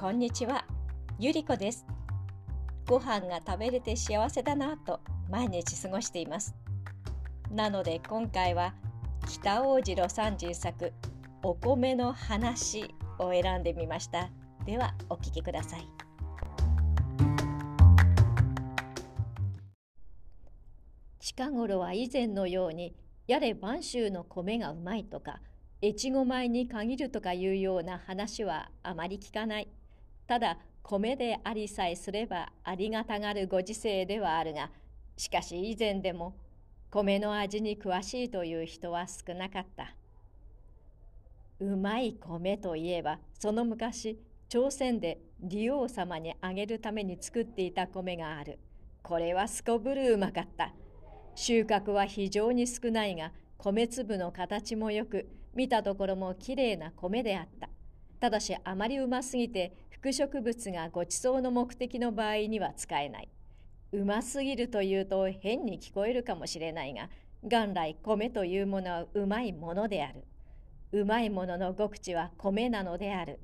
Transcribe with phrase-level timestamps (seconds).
[0.00, 0.64] こんにちは。
[1.18, 1.84] ゆりこです。
[2.88, 6.54] ご飯が食べれて幸せだなと毎日過ごしています。
[7.50, 8.72] なので今回は
[9.28, 10.94] 北大路魯山人作
[11.42, 14.30] お米の話を選んでみました。
[14.64, 15.86] ではお聞きください。
[21.18, 22.94] 近頃は以前のように
[23.26, 25.42] やれ播州の米がうまいとか
[25.82, 29.68] 越後米に限るとかいうような話はあまり聞かない。
[30.30, 34.70] ただ米でありさえすればありがたがるご時世ではあるが
[35.16, 36.36] しかし以前でも
[36.88, 39.92] 米の味に詳しいという人は少なかった。
[41.58, 48.60] うまい米といえばその昔朝鮮で利王様にあげるために作っていた米がある。
[49.02, 50.72] これはすこぶるうまかった。
[51.34, 57.68] 収穫は非常に少ないが米粒の形もよく見たところもきれいな米であった。
[58.20, 63.28] ただしあまりうますぎて副植物がごちそうの目的の場合には使えない。
[63.92, 67.08] うますぎるというと変に聞こえるかもしれないが
[67.42, 70.24] 元来米というものはうまいものである。
[70.92, 73.40] うまいものの極地は米なのである。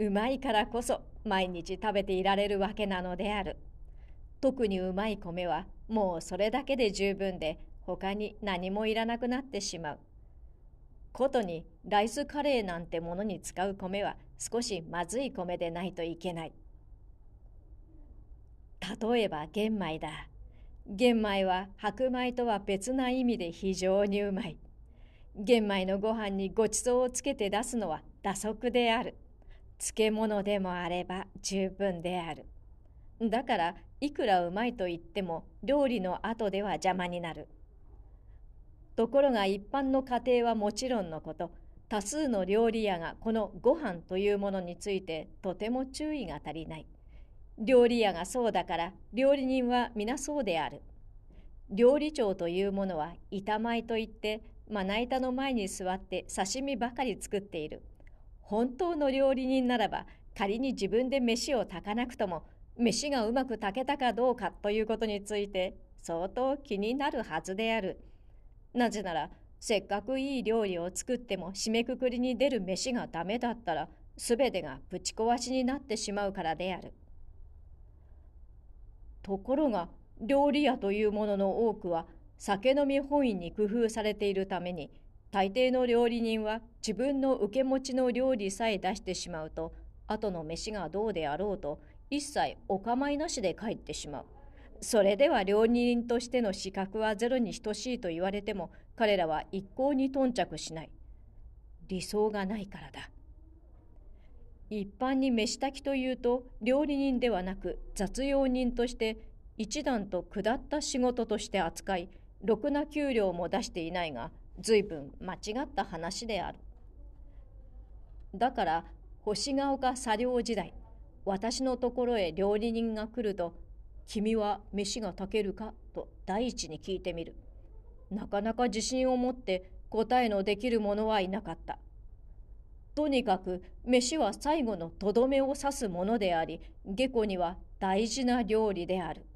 [0.00, 3.56] うまいからこそ毎日食べていられるわけなのである。
[4.40, 9.98] 特にうまい米はもうそれだけで十分で他に何もいらなくなってしまう。
[11.12, 16.52] ことにライスカレーなんてものに使う米は少しまずい米でないといけない。
[19.00, 20.28] 例えば玄米だ。
[20.86, 24.56] 玄米は白米とは別な意味で非常にうまい。
[25.36, 29.16] 玄米のご飯にごちそうをつけて出すのは打足である。
[29.78, 32.46] 漬物でもあれば十分である。
[33.20, 37.48] だからいくらうまいと言っても料理の後では邪魔になる。
[38.98, 41.52] ところが一般の家庭はもちろんのこと
[41.88, 46.86] 多数の料理屋がこのご飯というものについてとても注意が足りない。
[47.58, 50.82] 料理屋がそうだから料理人は皆そうである。
[51.70, 57.84] 料理長というものは板前といってまな板の前に座って刺身ばかり作っている。
[58.40, 60.06] 本当の料理人ならば
[60.36, 62.42] 仮に自分で飯を炊かなくとも
[62.76, 68.00] 飯がうまく炊けたかどうかということについて相当気になるはずである。
[68.74, 69.30] なぜなら
[69.60, 76.92] せっかくいい料理を作っても締めくくりに出る飯がダメだったら全てがぶち壊しになってしまうからである。
[79.22, 79.88] ところが
[80.20, 82.06] 料理屋というものの多くは
[82.38, 84.90] 酒飲み本位に工夫されているために
[85.30, 89.74] 大抵の料理人は自分の受け持ちの料理さえ出してしまうと
[90.06, 91.80] 後の飯がどうであろうと
[92.10, 94.24] 一切お構いなしで帰ってしまう。
[94.80, 100.90] それでは料理人としての資格はゼロに等しいと言われても彼らは一向に頓着しない。
[101.88, 103.10] 理想がないからだ。
[104.70, 109.18] 一般に飯炊きというと料理人ではなく雑用人として
[109.56, 112.10] 一段と下った仕事として扱い
[112.44, 116.58] ろくな給料も出していないが随分間違った話である。
[118.34, 118.84] だから
[119.22, 120.74] 星ヶ丘作業時代
[121.24, 123.54] 私のところへ料理人が来ると
[124.08, 127.34] 君は飯が炊けるかと第一に聞いてみる。
[128.10, 131.78] なかなか自信を持って答えのできる者はいなかった。
[132.94, 139.26] とにかく飯は最後のとどめを刺すものであり、下戸には大事な料理である。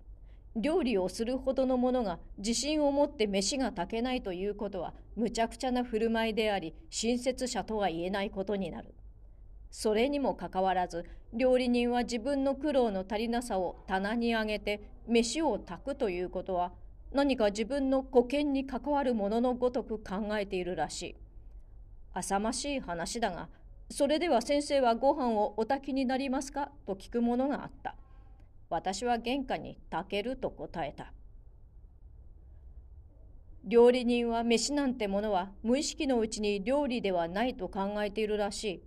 [0.56, 8.94] 料理をするほどの者が自信を持って飯が炊けないということは無茶苦茶な振る舞いであり親切者とは言えないことになる。
[9.72, 16.72] それにもかかわらず料理人は自分の苦労の足りなさを棚に上げて飯を炊くということは
[17.10, 21.16] 何か自分の保険に関わるもののごとく考えているらしい。
[22.12, 23.48] 浅ましい話だが
[23.90, 26.70] それでは先生はご飯をお炊きになりますか？
[26.86, 27.96] と聞くものがあった。
[28.68, 31.12] 私は玄関に炊けると答えた。
[33.64, 38.82] 料理人は飯なんてものは無意識のうちに料理ではないと考えているらしい。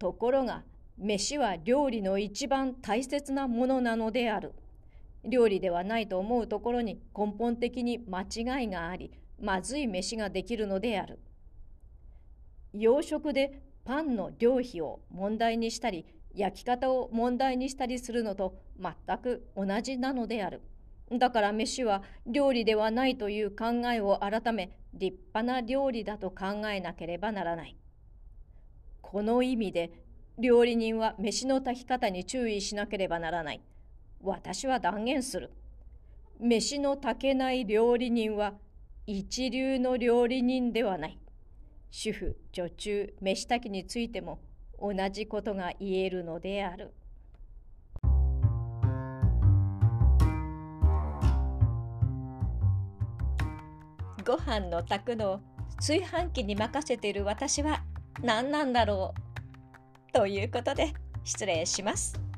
[0.00, 0.62] ところが
[0.96, 4.54] 飯は料理の一番大切なものなのである。
[5.24, 11.18] 料理ではないと思うところに根本的に間違いがあり、まずい飯ができるのである。
[12.72, 20.62] 洋食でパンの量費を問題にしたり、焼き方を問題にしたりするのと全く同じなのである。
[21.12, 27.76] だから飯は料理ではないという考えを改め、立派な料理だと考えなければならない。
[29.10, 29.90] この意味で
[30.38, 33.60] 料理人は飯の炊き方に注意しなければならない。
[34.22, 35.50] 私は断言する。
[36.38, 38.52] 飯の炊けない料理人は
[39.08, 41.18] 一流の料理人ではない。
[41.90, 44.38] 主婦、女中、飯炊きについても
[44.80, 46.94] 同じことが言えるのである。
[54.24, 55.40] ご飯の炊くのを
[55.78, 57.82] 炊飯器に任せている私は
[58.22, 59.14] 何なんだろ
[60.08, 60.92] うということで
[61.24, 62.29] 失礼します。